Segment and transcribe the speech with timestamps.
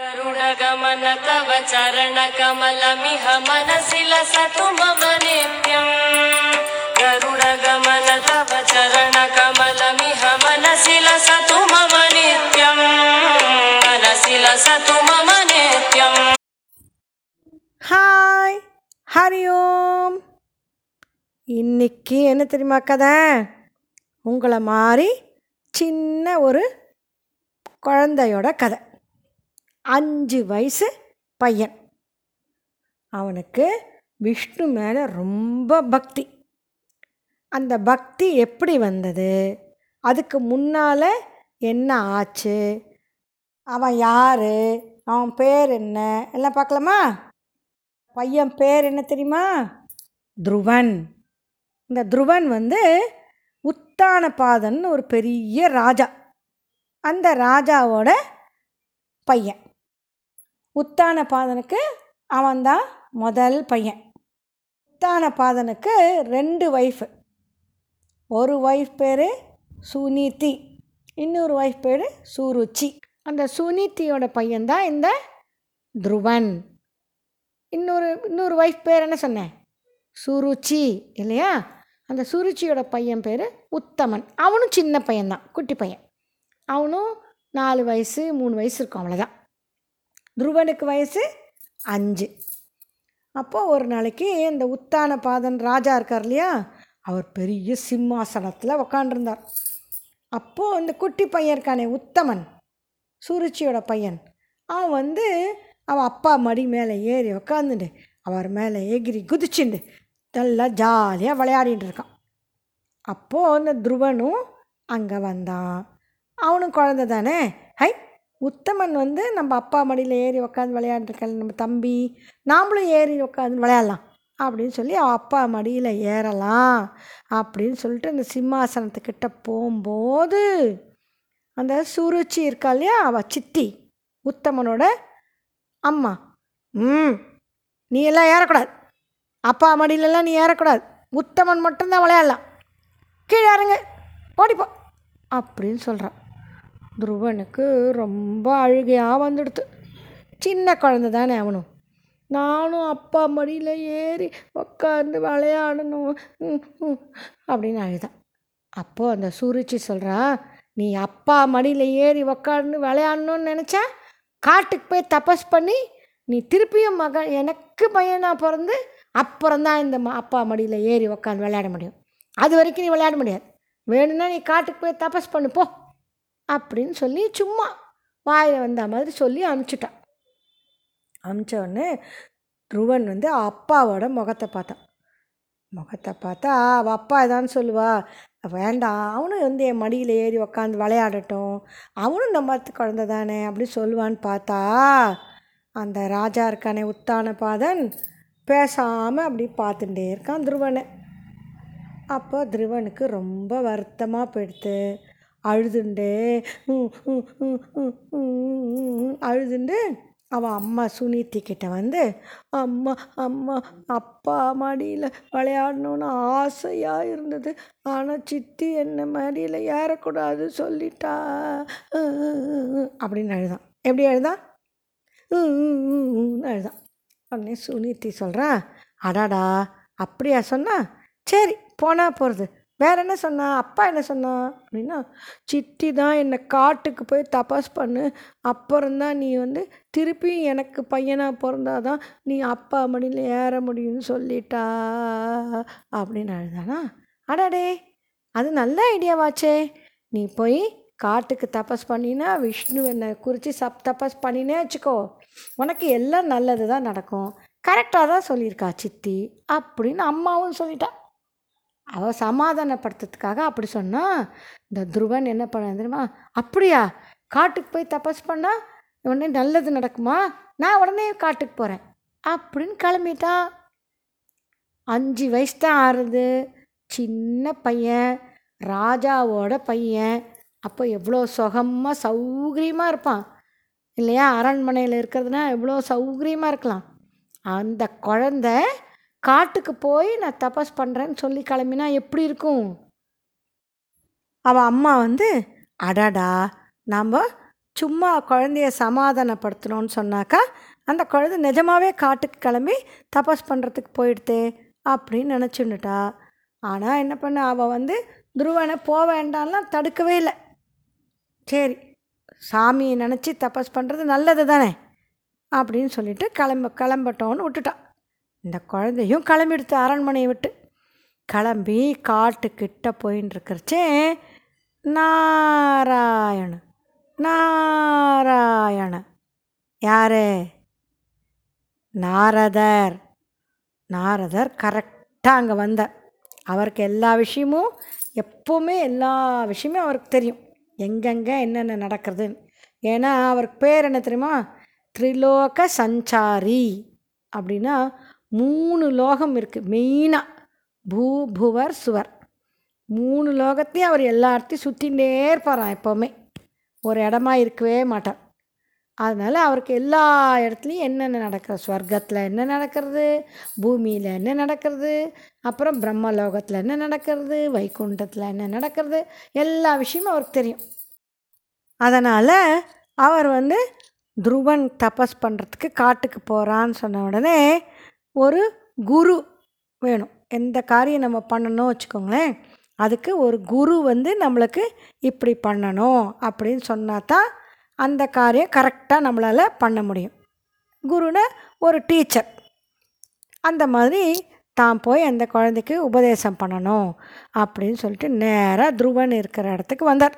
[0.00, 5.92] गरुडगमन तव चरणकमलमिह मनसि लसतु मम नित्यम्
[6.98, 12.82] गरुडगमन तव चरणकमलमिह मनसि लसतु मम नित्यम्
[13.84, 16.20] मनसि लसतु मम नित्यम्
[17.82, 18.56] ஹாய்
[19.08, 20.16] ஹரி ஓம்
[21.48, 23.14] இன்னைக்கு என்ன தெரியுமா கதை
[24.24, 25.08] உங்களை மாதிரி
[25.74, 26.62] சின்ன ஒரு
[27.86, 28.78] குழந்தையோட கதை
[29.81, 31.91] அஞ்சு வயசு பையன்.
[33.09, 33.81] அவனுக்கு
[34.15, 36.45] விஷ்ணு மேலே ரொம்ப பக்தி.
[37.47, 39.57] அந்த பக்தி எப்படி வந்தது?
[39.99, 41.21] அதுக்கு முன்னால்
[41.57, 42.81] என்ன ஆச்சு?
[43.63, 44.79] அவன் யார்?
[45.03, 46.29] அவன் பேர் என்ன?
[46.31, 47.29] எல்லாம் பார்க்கலாமா?
[48.13, 49.75] பையன் பேர் என்ன தெரியுமா?
[50.49, 51.05] துருவன்.
[51.85, 53.11] இந்த துருவன் வந்து
[53.63, 56.11] உத்தானபாதன் ஒரு பெரிய ராஜா.
[56.99, 58.11] அந்த ராஜாவோட
[59.23, 59.70] பையன்.
[60.71, 61.79] உத்தான பாதனுக்கு
[62.25, 64.11] அவன்தான் முதல் பையன்.
[64.87, 67.09] உத்தானபாதனுக்கு ரெண்டு ஒய்ஃபு
[68.27, 69.31] ஒரு ஒய்ஃப் பேர்
[69.93, 70.77] சுனீத்தி
[71.13, 72.99] இன்னொரு ஒய்ஃப் பேர் சூருச்சி.
[73.21, 75.21] அந்த சுனீதியோட பையன்தான் இந்த
[76.03, 76.61] துருவன்.
[77.69, 79.49] இன்னொரு இன்னொரு ஒய்ஃப் பேர் என்ன சொன்னேன்
[80.27, 81.79] சுருச்சி இல்லையா?
[82.05, 84.27] அந்த சுருச்சியோட பையன் பேர் உத்தமன்.
[84.35, 86.11] அவனும் சின்ன பையன்தான் குட்டி பையன்.
[86.65, 87.17] அவனும்
[87.49, 89.39] நாலு வயசு மூணு வயசு இருக்கும் அவ்வளோதான்
[90.41, 91.23] துருவனுக்கு வயசு
[91.85, 92.27] அஞ்சு.
[93.35, 96.49] அப்போது ஒரு நாளைக்கு இந்த உத்தான பாதன் ராஜா இருக்கார் இல்லையா?
[97.01, 99.41] அவர் பெரிய சிம்மாசனத்தில் உக்காண்டிருந்தார்.
[100.31, 102.43] அப்போது இந்த குட்டி பையன் இருக்கானே உத்தமன்
[103.21, 104.19] சுருச்சியோட பையன்.
[104.65, 105.25] அவன் வந்து
[105.85, 107.87] அவன் அப்பா மடி மேலே ஏறி உக்காந்துட்டு
[108.21, 109.79] அவர் மேலே எகிரி குதிச்சுண்டு
[110.31, 112.11] நல்லா ஜாலியாக விளையாடிட்டு இருக்கான்.
[113.01, 114.41] அப்போது அந்த துருவனும்
[114.85, 115.99] அங்கே வந்தான்.
[116.35, 117.37] அவனும் குழந்த தானே?
[117.75, 117.91] ஹை
[118.41, 124.09] உத்தமன் வந்து நம்ம அப்பா மடியில் ஏறி உக்காந்து விளையாண்டுருக்கல நம்ம தம்பி நாமளும் ஏறி உட்காந்து விளையாடலாம்
[124.43, 126.97] அப்படின்னு சொல்லி அவள் அப்பா மடியில் ஏறலாம்
[127.29, 130.39] அப்படின்னு சொல்லிட்டு அந்த சிம்மாசனத்துக்கிட்ட போகும்போது
[131.53, 133.03] அந்த சுருச்சி இருக்கா இல்லையா?
[133.03, 133.93] அவள் சித்தி
[134.29, 134.85] உத்தமனோட
[135.79, 136.35] அம்மா.
[136.69, 137.11] ம்
[137.87, 138.69] நீ எல்லாம் ஏறக்கூடாது.
[139.39, 140.83] அப்பா மடியிலலாம் நீ ஏறக்கூடாது.
[141.15, 142.39] உத்தமன் மட்டும்தான் விளையாடலாம்.
[143.25, 143.83] கீழே இறங்கு.
[144.37, 144.65] ஓடிப்போ.
[145.35, 146.13] அப்படின்னு சொல்கிறான்
[147.01, 149.59] துருவனுக்கு ரொம்ப அழுகையாக வந்துடுது
[150.39, 151.65] சின்ன குழந்த தானே அவனும்
[152.27, 154.29] நானும் அப்பா மடியில் ஏறி
[154.59, 156.15] உக்காந்து விளையாடணும்.
[157.47, 158.11] அப்படின்னு அழுதான்.
[158.69, 160.41] அப்போது அந்த சூரிச்சி சொல்கிறா
[160.73, 163.81] நீ அப்பா மடியில் ஏறி உக்காந்து விளையாடணும்னு நினச்சா
[164.39, 165.73] காட்டுக்கு போய் தபஸ் பண்ணி
[166.23, 168.73] நீ திருப்பியும் மக எனக்கு பையனாக பிறந்து
[169.11, 171.93] அப்புறம்தான் இந்த ம- அப்பா மடியில் ஏறி உக்காந்து விளையாட முடியும்.
[172.33, 173.43] அது வரைக்கும் நீ விளையாட முடியாது.
[173.83, 175.67] வேணும்னா நீ காட்டுக்கு போய் தபஸ் பண்ணு போ.
[176.55, 177.67] அப்படின்னு சொல்லி சும்மா
[178.25, 179.97] வாயில் வந்த மாதிரி சொல்லி அனுப்பிச்சிட்டான்
[181.27, 181.89] அனுப்பிச்ச உடனே
[182.71, 184.81] துருவன் வந்து அப்பாவோட முகத்தை பார்த்தான்
[185.73, 187.89] முகத்தை பார்த்தா அவள் அப்பா ஏதான்னு சொல்லுவா.
[188.55, 191.53] வேண்டாம் அவனும் வந்து என் மடியில் ஏறி உக்காந்து விளையாடட்டும்.
[192.03, 194.59] அவனும் நம்ம குழந்த தானே அப்படி சொல்லுவான்னு பார்த்தா
[195.75, 197.81] அந்த ராஜா இருக்கானே உத்தான பாதன்
[198.47, 200.83] பேசாமல் அப்படி பார்த்துட்டே இருக்கான் துருவனை
[202.07, 204.77] அப்போ துருவனுக்கு ரொம்ப வருத்தமாக போயிடுத்து.
[205.45, 206.13] அழுதுண்டே
[209.21, 209.77] அழுதுண்டு
[210.31, 212.03] அவன் அம்மா சுனீதி கிட்ட வந்து
[212.57, 213.55] அம்மா அம்மா
[213.89, 217.51] அப்பா மடியில் விளையாடணுன்னு ஆசையாக இருந்தது
[217.87, 221.15] ஆனால் சித்தி என்ன மடியில் ஏறக்கூடாது சொல்லிட்டா
[223.01, 224.41] அப்படின்னு அழுதான் எப்படி அழுதான்
[226.45, 226.79] அழுதான்
[227.31, 228.49] உடனே சுனித்தி சொல்கிறா
[229.01, 229.43] அடாடா
[229.99, 230.77] அப்படியா சொன்னா
[231.27, 232.45] சரி போனால் போகிறது
[232.81, 233.47] வேற என்ன சொன்னா?
[233.57, 234.31] அப்பா என்ன சொன்னா?
[234.63, 234.97] அப்படின்னா
[235.43, 238.03] சித்தி தான் என்னை காட்டுக்கு போய் தபாஸ் பண்ணு.
[238.41, 244.63] அப்புறம்தான் நீ வந்து திருப்பி எனக்கு பையனாக பிறந்தாதான் நீ அப்பா மடியில் ஏற முடியும்னு சொல்லிட்டா.
[245.95, 246.79] அப்படின்னு அழுதானா?
[247.25, 247.67] அடாடே
[248.31, 249.55] அது நல்ல ஐடியாவாச்சே
[250.09, 250.59] நீ போய்
[250.95, 254.97] காட்டுக்கு தபஸ் பண்ணினா விஷ்ணு என்னை குறித்து சப் தபஸ் பண்ணினே வச்சுக்கோ.
[255.55, 257.29] உனக்கு எல்லாம் நல்லது தான் நடக்கும்.
[257.67, 259.17] கரெக்டாக தான் சொல்லியிருக்கா சித்தி
[259.53, 260.89] அப்படின்னு அம்மாவும் சொல்லிட்டா.
[261.83, 264.03] அவள் சமாதானப்படுத்துறதுக்காக அப்படி சொன்னா
[264.67, 266.03] இந்த துருவன் என்ன பண்ண தெரியுமா?
[266.31, 266.81] அப்படியா?
[267.27, 268.61] காட்டுக்கு போய் தபஸ் பண்ணால்
[269.01, 270.17] உடனே நல்லது நடக்குமா?
[270.55, 271.83] நான் உடனே காட்டுக்கு போகிறேன்
[272.23, 273.45] அப்படின்னு கிளம்பிட்டான்
[274.83, 276.47] அஞ்சு வயசு தான் ஆறுது.
[276.85, 278.19] சின்ன பையன்
[278.65, 280.17] ராஜாவோட பையன்.
[280.59, 283.23] அப்போ எவ்வளோ சுகமாக சௌகரியமாக இருப்பான்.
[283.93, 284.25] இல்லையா?
[284.31, 286.83] அரண்மனையில் இருக்கிறதுனா எவ்வளோ சௌகரியமாக இருக்கலாம்.
[287.41, 288.47] அந்த குழந்த
[289.23, 292.67] காட்டுக்கு போய் நான் தபாஸ் பண்ணுறேன்னு சொல்லி கிளம்பினா எப்படி இருக்கும்?
[294.45, 295.27] அவள் அம்மா வந்து
[295.83, 296.29] அடாடா
[296.87, 297.17] நாம்
[297.75, 300.41] சும்மா குழந்தைய சமாதானப்படுத்தணும்னு சொன்னாக்கா
[300.83, 302.75] அந்த குழந்தை நிஜமாகவே காட்டுக்கு கிளம்பி
[303.15, 304.41] தபாஸ் பண்ணுறதுக்கு போயிடுதே
[304.89, 305.99] அப்படின்னு நினச்சுன்னுட்டா.
[306.59, 307.95] ஆனால் என்ன பண்ண அவள் வந்து
[308.39, 310.33] துருவனை போக வேண்டாம்லாம் தடுக்கவே இல்லை.
[311.47, 311.75] சரி
[312.51, 314.71] சாமியை நினச்சி தபஸ் பண்ணுறது நல்லது தானே
[315.51, 317.81] அப்படின்னு சொல்லிட்டு கிளம்ப கிளம்பட்டோன்னு விட்டுட்டான்
[318.41, 320.49] இந்த குழந்தையும் கிளம்பிடுத்து அரண்மனையை விட்டு
[321.25, 324.13] கிளம்பி காட்டுக்கிட்ட போயின்னு இருக்கிறச்சே
[324.81, 326.53] நாராயண
[327.17, 329.03] நாராயண
[329.79, 330.45] யாரு?
[331.93, 332.95] நாரதர்.
[333.85, 335.93] நாரதர் கரெக்டாக அங்கே வந்தார்
[336.43, 337.71] அவருக்கு எல்லா விஷயமும்
[338.15, 340.37] எப்போவுமே எல்லா விஷயமும் அவருக்கு தெரியும்.
[340.75, 342.37] எங்கெங்கே என்னென்ன நடக்கிறதுன்னு.
[342.81, 344.33] ஏன்னா அவருக்கு பேர் என்ன தெரியுமா?
[344.99, 346.89] த்ரிலோக சஞ்சாரி.
[347.37, 347.75] அப்படின்னா
[348.39, 350.39] மூணு லோகம் இருக்குது மெயினாக
[350.85, 351.05] பூ
[351.39, 352.09] புவர் சுவர்.
[352.85, 356.09] மூணு லோகத்தையும் அவர் எல்லா இடத்தையும் சுற்றிகிட்டே இருப்பாராம் எப்போவுமே.
[356.83, 358.19] ஒரு இடமா இருக்கவே மாட்டார்.
[358.93, 360.03] அதனால் அவருக்கு எல்லா
[360.37, 363.05] இடத்துலையும் என்னென்ன நடக்கிறது ஸ்வர்க்கத்தில் என்ன நடக்கிறது?
[363.61, 365.13] பூமியில் என்ன நடக்கிறது?
[365.41, 367.37] அப்புறம் பிரம்ம லோகத்தில் என்ன நடக்கிறது?
[367.53, 368.99] வைகுண்டத்தில் என்ன நடக்கிறது?
[369.31, 370.61] எல்லா விஷயமும் அவருக்கு தெரியும்.
[371.81, 372.63] அதனால்
[372.93, 373.59] அவர் வந்து
[374.17, 377.37] துருவன் தபஸ் பண்ணுறதுக்கு காட்டுக்கு போகிறான்னு சொன்ன உடனே
[378.15, 378.41] ஒரு
[378.85, 379.15] குரு
[379.79, 380.11] வேணும்.
[380.27, 382.33] எந்த காரியம் நம்ம பண்ணணும் வச்சுக்கோங்களேன்.
[382.75, 384.63] அதுக்கு ஒரு குரு வந்து நம்மளுக்கு
[384.99, 387.29] இப்படி பண்ணணும் அப்படின்னு சொன்னால் தான்
[387.75, 390.11] அந்த காரியம் கரெக்டாக நம்மளால் பண்ண முடியும்.
[390.83, 391.23] குருனா
[391.57, 392.29] ஒரு டீச்சர்.
[393.41, 396.89] அந்த மாதிரி தான் போய் அந்த குழந்தைக்கு உபதேசம் பண்ணணும்
[397.39, 400.17] அப்படின்னு சொல்லிட்டு நேராக துருவன் இருக்கிற இடத்துக்கு வந்தார்.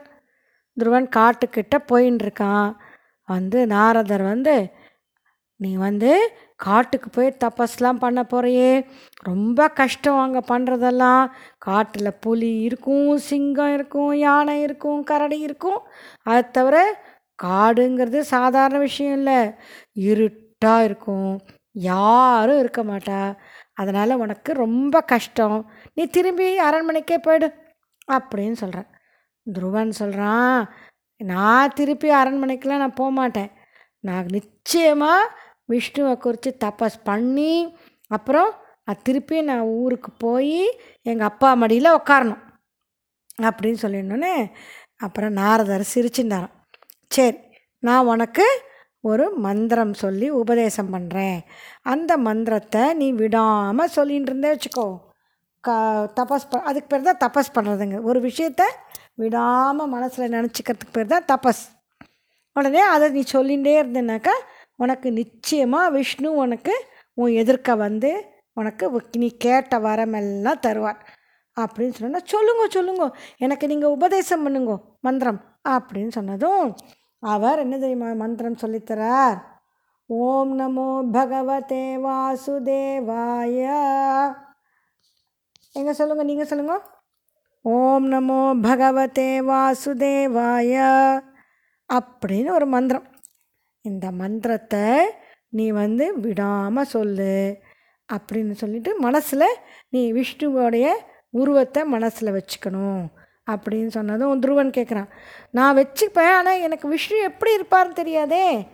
[0.77, 2.69] துருவன் காட்டுக்கிட்ட போயின்னு இருக்கான்.
[3.29, 4.55] வந்து நாரதர் வந்து
[5.59, 6.11] நீ வந்து
[6.55, 8.85] காட்டுக்கு போய் தபஸ்லாம் பண்ண போகிறையே
[9.21, 11.23] ரொம்ப கஷ்டம் அங்கே பண்ணுறதெல்லாம்
[11.57, 15.79] காட்டில் புலி இருக்கும் சிங்கம் இருக்கும் யானை இருக்கும் கரடி இருக்கும்.
[16.23, 16.77] அது தவிர
[17.43, 19.39] காடுங்கிறது சாதாரண விஷயம் இல்லை.
[19.93, 21.31] இருட்டாக இருக்கும்.
[21.71, 23.21] யாரும் இருக்க மாட்டா.
[23.73, 25.57] அதனால் உனக்கு ரொம்ப கஷ்டம்.
[25.93, 27.47] நீ திரும்பி அரண்மனைக்கே போயிடு
[28.11, 28.89] அப்படின்னு சொல்கிறேன்
[29.47, 30.57] துருவன் சொல்கிறான்
[31.17, 33.51] நான் திருப்பி அரண்மனைக்கெலாம் நான் போக மாட்டேன்
[34.03, 35.31] நான் நிச்சயமாக
[35.69, 37.53] விஷ்ணுவை குறித்து தபஸ் பண்ணி
[38.11, 38.51] அப்புறம்
[38.83, 40.57] அது திருப்பி நான் ஊருக்கு போய்
[41.01, 42.43] எங்கள் அப்பா மடியில் உட்காரணும்
[43.43, 44.35] அப்படின்னு சொல்லிடணுன்னே
[44.97, 46.53] அப்புறம் நாரதர் சிரிச்சுட்டாராம்
[47.11, 47.37] சரி
[47.83, 48.45] நான் உனக்கு
[49.03, 51.39] ஒரு மந்திரம் சொல்லி உபதேசம் பண்ணுறேன்
[51.83, 54.85] அந்த மந்திரத்தை நீ விடாமல் சொல்லிகிட்டு இருந்தே வச்சுக்கோ.
[55.63, 55.69] க
[56.19, 58.63] தபஸ் ப அதுக்கு பேர் தான் தபஸ் பண்ணுறதுங்க ஒரு விஷயத்த
[59.15, 61.63] விடாமல் மனசில் நினச்சிக்கிறதுக்கு பேர் தான் தபஸ்.
[62.55, 64.35] உடனே அதை நீ சொல்லிகிட்டே இருந்தனாக்கா
[64.83, 66.73] உனக்கு நிச்சயமாக விஷ்ணு உனக்கு
[67.21, 68.11] உன் எதிர்க்க வந்து
[68.59, 68.85] உனக்கு
[69.23, 71.01] நீ கேட்ட வரமெல்லாம் தருவார்.
[71.57, 73.05] அப்படின்னு சொன்னால் சொல்லுங்க சொல்லுங்க
[73.45, 74.75] எனக்கு நீங்கள் உபதேசம் பண்ணுங்க
[75.07, 75.41] மந்திரம்
[75.75, 76.65] அப்படின்னு சொன்னதும்
[77.33, 79.37] அவர் என்ன தெரியுமா மந்திரம் சொல்லித்தரார்?
[80.09, 83.59] ஓம் நமோ பகவதே வாசுதேவாய.
[85.79, 86.75] எங்கே சொல்லுங்கள் நீங்கள் சொல்லுங்க?
[87.75, 90.73] ஓம் நமோ பகவதே வாசுதேவாய.
[91.93, 93.07] அப்படின்னு ஒரு மந்திரம்.
[93.81, 94.85] இந்த மந்திரத்தை
[95.49, 97.57] நீ வந்து விடாமல் சொல்லு
[98.13, 99.57] அப்படின்னு சொல்லிட்டு மனசில்
[99.89, 100.87] நீ விஷ்ணுவோடைய
[101.29, 103.05] உருவத்தை மனசில் வச்சுக்கணும்
[103.51, 105.09] அப்படின்னு சொன்னதும் துருவன் கேட்குறான்
[105.51, 108.67] நான் வச்சுப்பேன் ஆனால் எனக்கு விஷ்ணு எப்படி இருப்பார்னு தெரியாதே.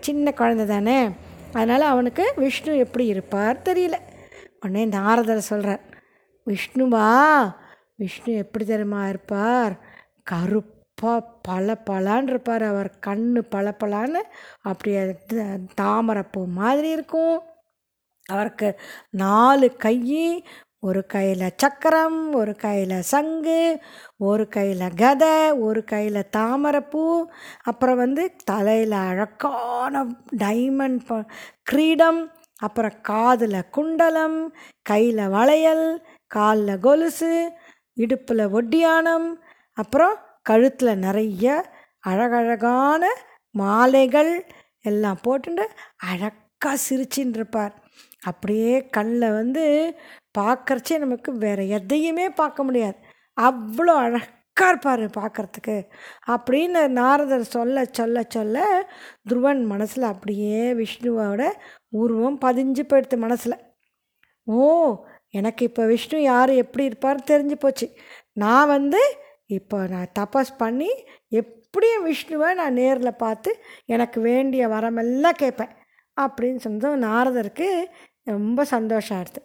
[0.00, 1.08] சின்ன குழந்தை தானே.
[1.52, 3.96] அதனால் அவனுக்கு விஷ்ணு எப்படி இருப்பார் தெரியல.
[4.60, 5.80] உடனே நாரதர் சொல்கிறார்
[6.46, 7.08] விஷ்ணுவா
[7.96, 9.74] விஷ்ணு எப்படி தெரியுமா இருப்பார்?
[10.94, 14.20] அப்பா பல பலான்னு இருப்பார் அவர் கண்ணு பளபளன்னு
[14.62, 17.34] அப்படியே த- தாமரைப்பூ மாதிரி இருக்கும்.
[18.26, 18.68] அவருக்கு
[19.16, 19.96] நாலு கை
[20.80, 23.58] ஒரு கையில் சக்கரம் ஒரு கையில் சங்கு
[24.20, 27.04] ஒரு கையில் கதை ஒரு கையில் தாமரைப்பூ
[27.62, 29.94] அப்புறம் வந்து தலையில் அழகான
[30.36, 31.24] டைமண்ட் ப-
[31.62, 32.20] கிரீடம்
[32.60, 34.38] அப்புறம் காதில் குண்டலம்
[34.82, 35.86] கையில் வளையல்
[36.30, 37.32] காலில் கொலுசு
[37.96, 39.28] இடுப்பில் ஒட்டியானம்
[39.76, 41.46] அப்புறம் கழுத்தில் நிறைய
[42.10, 43.02] அழகழகான
[43.54, 44.32] மாலைகள்
[44.90, 45.64] எல்லாம் போட்டுட்டு
[46.10, 47.74] அழகாக சிரிச்சின்னு இருப்பார்.
[48.22, 49.64] அப்படியே கண்ணில் வந்து
[50.38, 52.96] பார்க்கறச்சே நமக்கு வேறு எதையுமே பார்க்க முடியாது.
[53.36, 55.76] அவ்வளோ அழகாக இருப்பார் பார்க்குறதுக்கு
[56.34, 58.58] அப்படின்னு நாரதர் சொல்ல சொல்ல சொல்ல
[59.30, 61.42] துருவன் மனசில் அப்படியே விஷ்ணுவோட
[62.02, 63.58] உருவம் பதிஞ்சு போயிடுது மனசில்.
[64.46, 64.60] ஓ
[65.30, 67.86] எனக்கு இப்போ விஷ்ணு யார் எப்படி இருப்பார் தெரிஞ்சு போச்சு.
[68.34, 69.00] நான் வந்து
[69.50, 70.90] இப்போ நான் தபஸ் பண்ணி
[71.28, 73.50] எப்படியும் விஷ்ணுவை நான் நேரில் பார்த்து
[73.84, 75.72] எனக்கு வேண்டிய வரமெல்லாம் கேட்பேன்.
[76.16, 77.68] அப்படின்னு சொன்னதும் நாரதருக்கு
[78.24, 79.40] ரொம்ப சந்தோஷம் ஆயிடுது.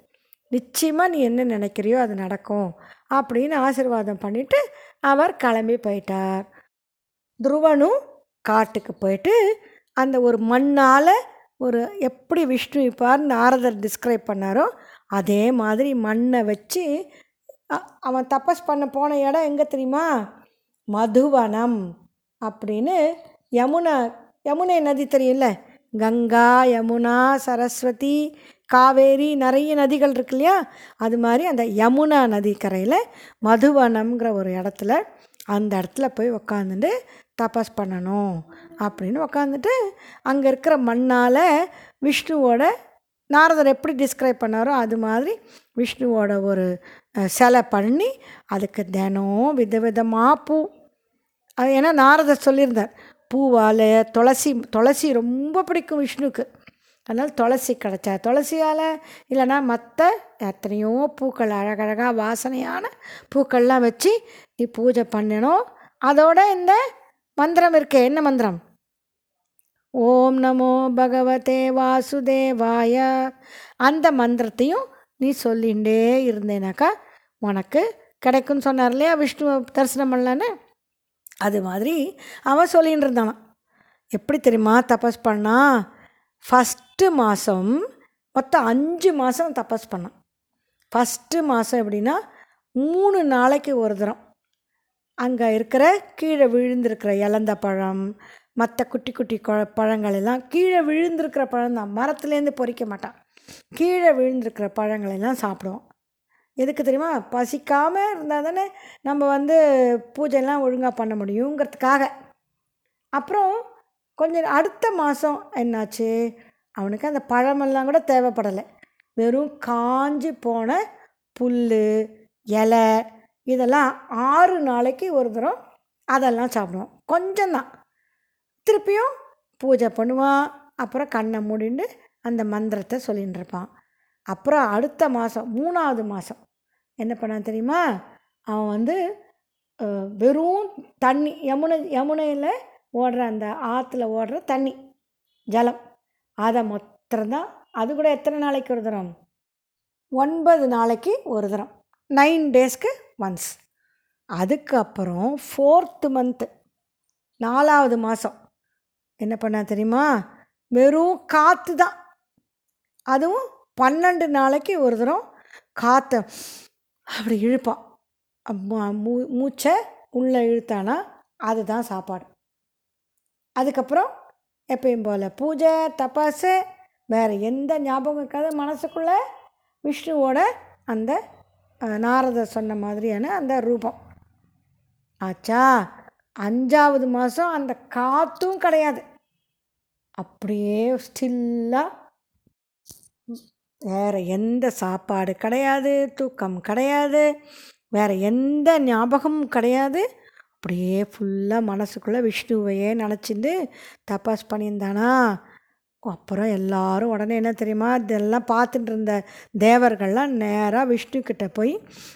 [0.51, 2.69] நிச்சயமாக நீ என்ன நினைக்கிறியோ அது நடக்கும்
[3.13, 4.59] அப்படின்னு ஆசீர்வாதம் பண்ணிவிட்டு
[4.99, 6.45] அவர் கிளம்பி போயிட்டார்.
[7.43, 7.99] துருவனும்
[8.41, 9.33] காட்டுக்கு போயிட்டு
[9.93, 11.15] அந்த ஒரு மண்ணால்
[11.57, 14.65] ஒரு எப்படி விஷ்ணு இருப்பார் நாரதர் டிஸ்கிரைப் பண்ணாரோ
[15.07, 16.83] அதே மாதிரி மண்ணை வச்சு
[17.99, 20.05] அவன் தபஸ் பண்ண போன இடம் எங்கே தெரியுமா?
[20.87, 21.79] மதுவனம்
[22.41, 22.95] அப்படின்னு
[23.51, 23.95] யமுனா
[24.49, 25.47] யமுனை நதி தெரியும்ல?
[25.93, 28.15] கங்கா யமுனா சரஸ்வதி
[28.65, 30.55] காவேரி நிறைய நதிகள் இருக்கு இல்லையா?
[30.97, 32.99] அது மாதிரி அந்த யமுனா நதிக்கரையில்
[33.45, 34.91] மதுவனம்ங்கிற ஒரு இடத்துல
[35.45, 36.91] அந்த இடத்துல போய் உக்காந்துட்டு
[37.41, 38.35] தபஸ் பண்ணணும்
[38.79, 39.73] அப்படின்னு உக்காந்துட்டு
[40.21, 41.43] அங்கே இருக்கிற மண்ணால்
[42.05, 42.63] விஷ்ணுவோட
[43.29, 45.33] நாரதர் எப்படி டிஸ்கிரைப் பண்ணாரோ அது மாதிரி
[45.77, 46.65] விஷ்ணுவோட ஒரு
[47.37, 48.09] சிலை பண்ணி
[48.45, 50.57] அதுக்கு தினம் விதவிதமாக பூ.
[51.57, 52.93] அது ஏன்னா நாரதர் சொல்லியிருந்தார்
[53.33, 56.43] பூவால் துளசி துளசி ரொம்ப பிடிக்கும் விஷ்ணுக்கு.
[57.07, 58.87] அதனால் துளசி கிடச்சா துளசியால்
[59.31, 60.09] இல்லைன்னா மற்ற
[60.49, 62.85] எத்தனையோ பூக்கள் அழகழகாக வாசனையான
[63.31, 64.11] பூக்கள்லாம் வச்சு
[64.57, 65.63] நீ பூஜை பண்ணணும்.
[66.09, 66.73] அதோட இந்த
[67.37, 68.59] மந்திரம் இருக்கே என்ன மந்திரம்?
[69.93, 72.95] ஓம் நமோ பகவதே வாசுதேவாய.
[73.87, 74.87] அந்த மந்திரத்தையும்
[75.21, 75.99] நீ சொல்லிகிட்டே
[76.29, 76.89] இருந்தேனாக்கா
[77.41, 77.81] உனக்கு
[78.19, 80.47] கிடைக்கும்னு சொன்னார் இல்லையா விஷ்ணு தரிசனம் பண்ணலான்னு?
[81.37, 81.95] அது மாதிரி
[82.51, 83.41] அவன் சொல்லின்னு இருந்தானான்
[84.11, 85.57] எப்படி தெரியுமா தபஸ் பண்ணா
[86.45, 87.71] ஃபஸ்ட்டு மாதம்
[88.35, 90.15] மொத்தம் அஞ்சு மாதம் தபஸ் பண்ணான்.
[90.91, 92.15] ஃபஸ்ட்டு மாதம் எப்படின்னா
[92.75, 94.21] மூணு நாளைக்கு ஒரு தரம்.
[95.17, 95.83] அங்கே இருக்கிற
[96.19, 98.03] கீழே விழுந்திருக்கிற இலந்த பழம்
[98.53, 101.91] மற்ற குட்டி குட்டி கொ பழங்கள் எல்லாம் கீழே விழுந்திருக்கிற பழம் தான்.
[101.97, 103.15] மரத்துலேருந்து பொறிக்க மாட்டான்.
[103.69, 105.81] கீழே விழுந்திருக்கிற பழங்களெல்லாம் சாப்பிடுவோம்.
[106.53, 107.17] எதுக்கு தெரியுமா?
[107.17, 109.55] பசிக்காமல் இருந்தால் தானே நம்ம வந்து
[110.19, 112.07] பூஜைலாம் ஒழுங்காக பண்ண முடியுங்கிறதுக்காக.
[113.09, 113.65] அப்புறம்
[114.15, 116.37] கொஞ்சம் அடுத்த மாதம் என்னாச்சு?
[116.71, 118.65] அவனுக்கு அந்த பழமெல்லாம் கூட தேவைப்படலை.
[119.13, 120.89] வெறும் காஞ்சி போன
[121.33, 122.07] புல்
[122.43, 123.03] இலை
[123.43, 126.89] இதெல்லாம் ஆறு நாளைக்கு ஒரு தரம் அதெல்லாம் சாப்பிடுவோம்.
[127.13, 127.67] கொஞ்சம்தான்.
[128.71, 129.13] திருப்பியும்
[129.57, 130.51] பூஜை பண்ணுவான்.
[130.75, 131.83] அப்புறம் கண்ணை மூடிண்டு
[132.25, 133.69] அந்த மந்திரத்தை சொல்லின்னு இருப்பான்
[134.31, 136.41] அப்புறம் அடுத்த மாதம் மூணாவது மாதம்
[136.99, 137.81] என்ன பண்ணான் தெரியுமா?
[138.47, 138.95] அவன் வந்து
[140.21, 140.71] வெறும்
[141.03, 142.51] தண்ணி யமுனை யமுனையில்
[143.01, 144.73] ஓடுற அந்த ஆற்றுல ஓடுற தண்ணி
[145.47, 145.79] ஜலம்.
[146.37, 147.47] அதை மாத்திரம்தான்
[147.79, 149.11] அது கூட எத்தனை நாளைக்கு ஒரு தரம்?
[150.11, 151.71] ஒன்பது நாளைக்கு ஒரு தரம்.
[152.09, 152.91] நைன் டேஸ்க்கு
[153.25, 153.49] ஒன்ஸ்.
[154.29, 156.47] அதுக்கப்புறம் ஃபோர்த்து மந்த்து
[157.41, 158.37] நாலாவது மாதம்
[159.19, 160.05] என்ன பண்ணா தெரியுமா?
[160.71, 161.95] வெறும் காற்று தான்
[163.09, 163.47] அதுவும்
[163.81, 165.25] பன்னெண்டு நாளைக்கு ஒரு தரம்
[165.73, 166.19] காற்றை
[167.07, 167.83] அப்படி இழுப்பான்
[169.03, 169.73] மூ மூச்சை
[170.11, 170.95] உள்ளே இழுத்தானா
[171.41, 172.25] அதுதான் சாப்பாடு.
[173.55, 174.09] அதுக்கப்புறம்
[174.69, 176.53] எப்பயும் போல் பூஜை தபாசு
[177.09, 179.17] வேறு எந்த ஞாபகம் இருக்காது மனசுக்குள்ளே.
[179.83, 180.39] விஷ்ணுவோட
[180.85, 181.11] அந்த
[181.81, 183.97] அஹ், நாரதர் சொன்ன மாதிரியான அந்த ரூபம்.
[185.21, 185.61] ஆச்சா
[186.39, 189.01] அஞ்சாவது மாதம் அந்த காற்றும் கிடையாது.
[190.17, 191.95] அப்படியே ஸ்டில்லாக
[193.81, 197.23] வேறு எந்த சாப்பாடு கிடையாது தூக்கம் கிடையாது
[197.89, 200.01] வேறு எந்த ஞாபகமும் கிடையாது.
[200.55, 203.53] அப்படியே ஃபுல்லாக மனசுக்குள்ளே விஷ்ணுவையே நினச்சிட்டு
[204.11, 205.11] தபாஸ் பண்ணியிருந்தானா?
[206.03, 209.13] அப்புறம் எல்லாரும் உடனே என்ன தெரியுமா இதெல்லாம் பார்த்துட்டு இருந்த
[209.59, 211.73] தேவர்கள்லாம் நேராக விஷ்ணுக்கிட்ட போய்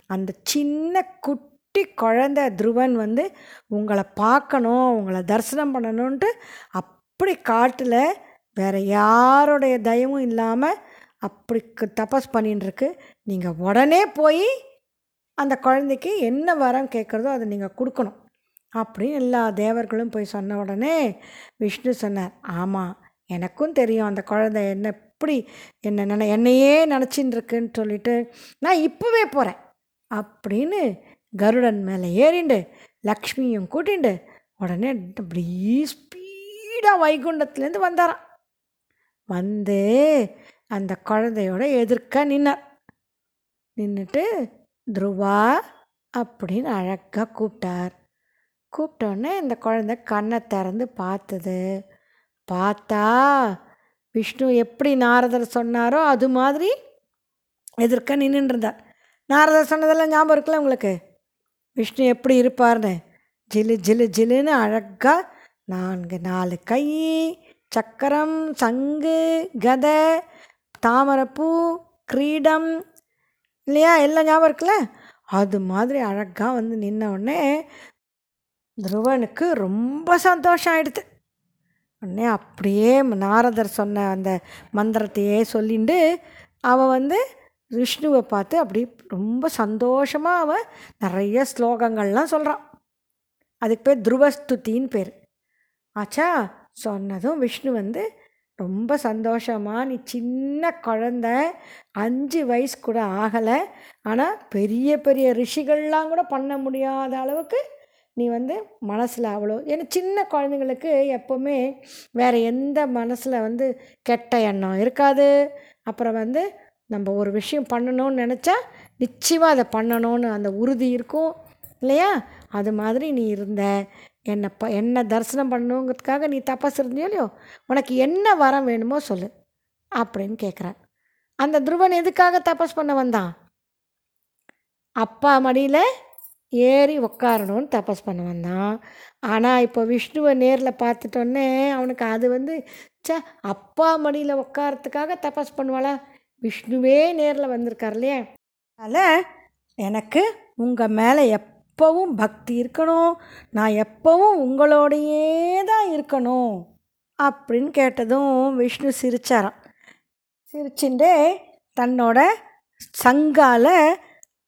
[0.08, 3.24] அந்த சின்ன குட்டி குழந்தை துருவன் வந்து
[3.68, 6.30] உங்களை பார்க்கணும் உங்களை தரிசனம் பண்ணணுன்ட்டு
[6.72, 8.00] அப்படி காட்டில்
[8.58, 10.82] வேறு யாருடைய தயவும் இல்லாமல்
[11.24, 11.60] அப்படி
[12.02, 12.92] தபஸ் பண்ணின்னு
[13.24, 14.46] நீங்கள் உடனே போய்
[15.38, 18.18] அந்த குழந்தைக்கு என்ன வரம் கேட்குறதோ அதை நீங்கள் கொடுக்கணும்.
[18.76, 20.96] அப்படின்னு எல்லா தேவர்களும் போய் சொன்ன உடனே
[21.58, 22.94] விஷ்ணு சொன்னார் ஆமாம்
[23.26, 25.36] எனக்கும் தெரியும் அந்த குழந்தை என்ன எப்படி
[25.80, 28.16] என்ன நினை என்னையே நினச்சின்னு இருக்குன்னு சொல்லிட்டு
[28.60, 29.60] நான் இப்போவே போகிறேன்
[30.12, 30.82] அப்படின்னு
[31.38, 32.58] கருடன் மேலே ஏறிண்டு
[33.08, 34.14] லக்ஷ்மியும் கூட்டிண்டு
[34.58, 35.46] உடனே அப்படி
[35.92, 38.24] ஸ்பீடாக வைகுண்டத்துலேருந்து வந்தாரான்
[39.30, 39.80] வந்து
[40.74, 42.64] அந்த குழந்தையோட எதிர்க்க நின்னார்.
[43.78, 44.24] நின்றுட்டு
[44.88, 45.40] துருவா
[46.18, 47.94] அப்படின்னு அழகாக கூப்பிட்டார்.
[48.74, 51.60] கூப்பிட்டோன்னே இந்த குழந்தை கண்ணை திறந்து பார்த்தது.
[52.52, 53.06] பார்த்தா
[54.16, 56.70] விஷ்ணு எப்படி நாரதர் சொன்னாரோ அது மாதிரி
[57.82, 58.80] எதிர்க்க நின்றுருந்தார்
[59.30, 60.92] நாரதர் சொன்னதெல்லாம் ஞாபகம் இருக்குல்ல உங்களுக்கு?
[61.78, 62.94] விஷ்ணு எப்படி இருப்பார்னு?
[63.52, 65.14] ஜிலு ஜிலு ஜிலுன்னு அழகாக
[65.66, 66.86] நான்கு நாலு கை
[67.68, 69.20] சக்கரம் சங்கு
[69.60, 70.00] கதை
[70.86, 71.48] தாமரைப்பூ
[72.06, 72.70] கிரீடம்
[73.68, 73.96] இல்லையா?
[73.98, 74.90] எல்லாம் ஞாபகம் இருக்குல்ல?
[75.24, 77.42] அது மாதிரி அழகாக வந்து நின்ன உடனே
[78.78, 81.02] துருவனுக்கு ரொம்ப சந்தோஷம் ஆயிடுது.
[82.00, 84.40] உடனே அப்படியே நாரதர் சொன்ன அந்த
[84.74, 85.98] மந்திரத்தையே சொல்லிண்டு
[86.62, 87.20] அவன் வந்து
[87.72, 90.66] விஷ்ணுவை பார்த்து அப்படி ரொம்ப சந்தோஷமாக அவன்
[91.00, 92.64] நிறைய ஸ்லோகங்கள்லாம் சொல்கிறான்
[93.62, 95.12] அதுக்கு பேர் துருவஸ்துதின்னு பேர்.
[95.96, 96.28] ஆச்சா?
[96.72, 98.04] சொன்னதும் விஷ்ணு வந்து
[98.60, 101.28] ரொம்ப சந்தோஷமா நீ சின்ன குழந்த
[101.92, 103.58] அஞ்சு வயசு கூட ஆகலை.
[104.02, 107.60] ஆனால் பெரிய பெரிய ரிஷிகள்லாம் கூட பண்ண முடியாத அளவுக்கு
[108.18, 111.58] நீ வந்து மனசில் அவ்வளோ ஏன்னா சின்ன குழந்தைங்களுக்கு எப்போவுமே
[112.12, 113.68] வேறு எந்த மனசில் வந்து
[114.02, 115.28] கெட்ட எண்ணம் இருக்காது.
[115.84, 116.42] அப்புறம் வந்து
[116.86, 118.56] நம்ம ஒரு விஷயம் பண்ணணும்னு நினச்சா
[118.98, 121.32] நிச்சயமாக அதை பண்ணணும்னு அந்த உறுதி இருக்கும்.
[121.82, 122.10] இல்லையா?
[122.50, 123.64] அது மாதிரி நீ இருந்த.
[124.26, 127.28] என்னை ப என்ன தரிசனம் பண்ணணுங்கிறதுக்காக நீ தபஸ் இருந்தியோ இல்லையோ
[127.72, 129.28] உனக்கு என்ன வரம் வேணுமோ சொல்லு
[129.92, 130.78] அப்படின்னு கேட்குறான்
[131.40, 133.32] அந்த துருவன் எதுக்காக தபஸ் பண்ண வந்தான்?
[134.96, 135.82] அப்பா மடியில்
[136.54, 138.74] ஏறி உக்காரணும்னு தபஸ் பண்ண வந்தான்.
[139.34, 141.46] ஆனால் இப்போ விஷ்ணுவை நேரில் பார்த்துட்டோன்னே
[141.78, 142.56] அவனுக்கு அது வந்து
[143.08, 143.18] ச
[143.54, 145.94] அப்பா மடியில் உட்காரத்துக்காக தபஸ் பண்ணுவாளா?
[146.42, 148.20] விஷ்ணுவே நேரில் வந்திருக்கார் இல்லையா.
[148.80, 149.26] அதனால்
[149.78, 150.24] எனக்கு
[150.56, 151.24] உங்கள் மேலே
[151.74, 153.14] எப்போவும் பக்தி இருக்கணும்.
[153.50, 156.54] நான் எப்போவும் உங்களோடையே தான் இருக்கணும்.
[157.20, 159.58] அப்படின்னு கேட்டதும் விஷ்ணு சிரிச்சாராம்.
[160.54, 161.14] சிரிச்சுட்டே
[161.82, 162.20] தன்னோட
[163.04, 163.68] சங்கால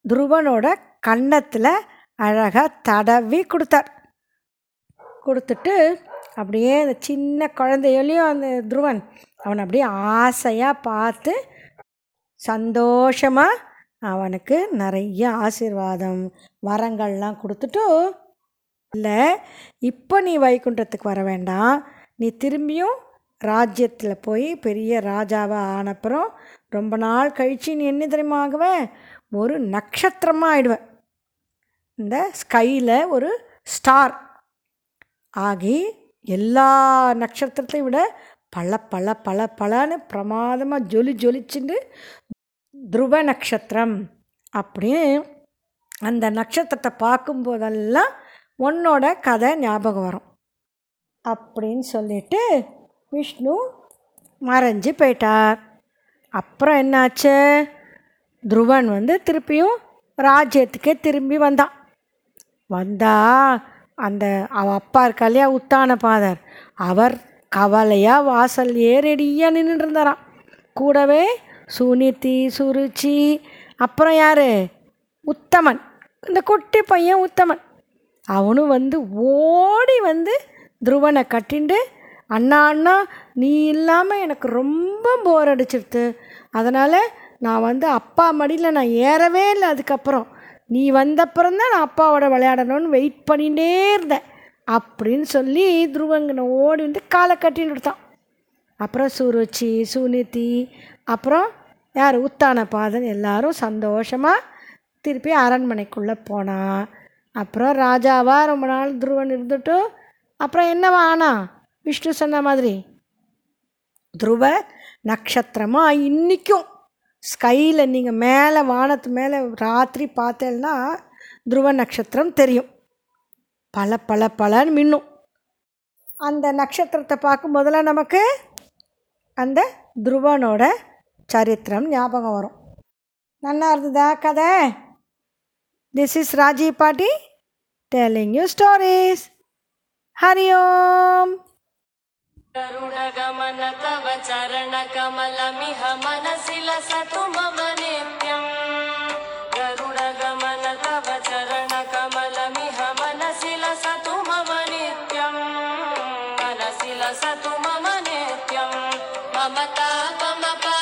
[0.05, 1.71] துருவனோட கன்னத்தில்
[2.15, 3.89] அழகாக தடவி கொடுத்தார்.
[5.25, 5.75] கொடுத்துட்டு
[6.35, 9.01] அப்படியே அந்த சின்ன குழந்தையிலையும் அந்த துருவன்
[9.37, 9.85] அவனை அப்படியே
[10.17, 11.33] ஆசையாக பார்த்து
[12.33, 13.61] சந்தோஷமாக
[14.11, 16.21] அவனுக்கு நிறைய ஆசீர்வாதம்
[16.67, 17.83] வரங்கள்லாம் கொடுத்துட்டு
[18.93, 19.19] இல்லை
[19.83, 21.75] இப்போ நீ வைகுண்டத்துக்கு வர வேண்டாம்.
[22.15, 22.97] நீ திரும்பியும்
[23.41, 26.29] ராஜ்யத்தில் போய் பெரிய ராஜாவாக ஆனப்புறம்
[26.69, 28.65] ரொம்ப நாள் கழித்து நீ என்ன தெரியுமா ஆகுவ?
[29.31, 30.85] ஒரு நட்சத்திரமாக ஆயிடுவேன்
[31.99, 33.29] இந்த ஸ்கையில் ஒரு
[33.65, 34.15] ஸ்டார்
[35.33, 35.77] ஆகி
[36.27, 36.69] எல்லா
[37.13, 37.99] நட்சத்திரத்தையும் விட
[38.49, 41.77] பல பல பல பலன்னு பிரமாதமாக ஜொலி ஜொலிச்சுட்டு
[42.91, 43.95] துருவ நட்சத்திரம்
[44.57, 45.03] அப்படின்னு
[45.99, 48.11] அந்த நட்சத்திரத்தை பார்க்கும்போதெல்லாம்
[48.59, 50.27] உன்னோட கதை ஞாபகம் வரும்.
[51.25, 52.65] அப்படின்னு சொல்லிட்டு
[53.09, 53.55] விஷ்ணு
[54.41, 55.59] மறைஞ்சு போயிட்டார்.
[56.29, 57.35] அப்புறம் என்னாச்சு?
[58.43, 59.77] துருவன் வந்து திருப்பியும்
[60.17, 61.73] ராஜ்யத்துக்கே திரும்பி வந்தான்.
[62.67, 63.15] வந்தா
[63.95, 66.39] அந்த அவ அப்பா இருக்கா இல்லையா உத்தான பாதர்
[66.73, 67.15] அவர்
[67.49, 68.73] கவலையாக வாசல்
[69.05, 70.23] ரெடியாக நின்றுருந்தாராம்
[70.73, 71.39] கூடவே
[71.77, 73.41] சுனிதி சுருச்சி.
[73.77, 74.47] அப்புறம் யார்?
[75.25, 75.79] உத்தமன்.
[76.27, 77.61] இந்த குட்டி பையன் உத்தமன்.
[78.25, 80.33] அவனும் வந்து ஓடி வந்து
[80.85, 81.77] துருவனை கட்டிண்டு
[82.27, 86.15] அண்ணா அண்ணா நீ இல்லாமல் எனக்கு ரொம்ப போர் அடிச்சிடுது
[86.51, 86.99] அதனால்
[87.39, 90.27] நான் வந்து அப்பா மடியில் நான் ஏறவே இல்லை அதுக்கப்புறம்.
[90.67, 94.25] நீ வந்தப்புறம் தான் நான் அப்பாவோட விளையாடணும்னு வெயிட் பண்ணிகிட்டே இருந்தேன்.
[94.71, 98.01] அப்படின்னு சொல்லி துருவங்கனை ஓடி வந்து காலை கட்டின்னு கொடுத்தான்
[98.79, 100.49] அப்புறம் சுருச்சி சுனிதி
[101.03, 101.47] அப்புறம்
[101.95, 102.15] யார்?
[102.17, 104.45] உத்தான பாதன் எல்லாரும் சந்தோஷமாக
[105.05, 106.83] திருப்பி அரண்மனைக்குள்ளே போனான்
[107.35, 109.75] அப்புறம் ராஜாவா ரொம்ப நாள் துருவன் இருந்துட்டு
[110.39, 111.29] அப்புறம் என்னவா ஆனா?
[111.85, 112.73] விஷ்ணு சொன்ன மாதிரி
[114.13, 114.43] துருவ
[115.01, 116.65] நட்சத்திரமாக இன்றைக்கும்
[117.23, 120.73] ஸ்கையில் நீங்கள் மேலே வானத்து மேலே ராத்திரி பார்த்தேன்னா
[121.49, 122.69] துருவ நட்சத்திரம் தெரியும்.
[123.73, 125.05] பல பல பலன்னு மின்னும்.
[126.19, 128.21] அந்த நட்சத்திரத்தை பார்க்கும்போதெல்லாம் நமக்கு
[129.37, 129.59] அந்த
[130.05, 130.63] துருவனோட
[131.29, 132.55] சரித்திரம் ஞாபகம் வரும்.
[133.43, 134.51] நல்லா இருந்ததா கதை?
[135.95, 137.09] This is Rajiv paati
[137.91, 139.25] telling you stories
[140.17, 141.33] Hari Om
[142.55, 148.49] கருணகமன தவ சரண கமலமிஹ மனசில சது மம நித்யம்
[149.55, 155.41] கருணகமன தவ சரண கமலமிஹ மனசில சது மம நித்யம்
[156.39, 158.54] மனசில சது மம நித்யம்
[159.45, 160.74] pamata pamapa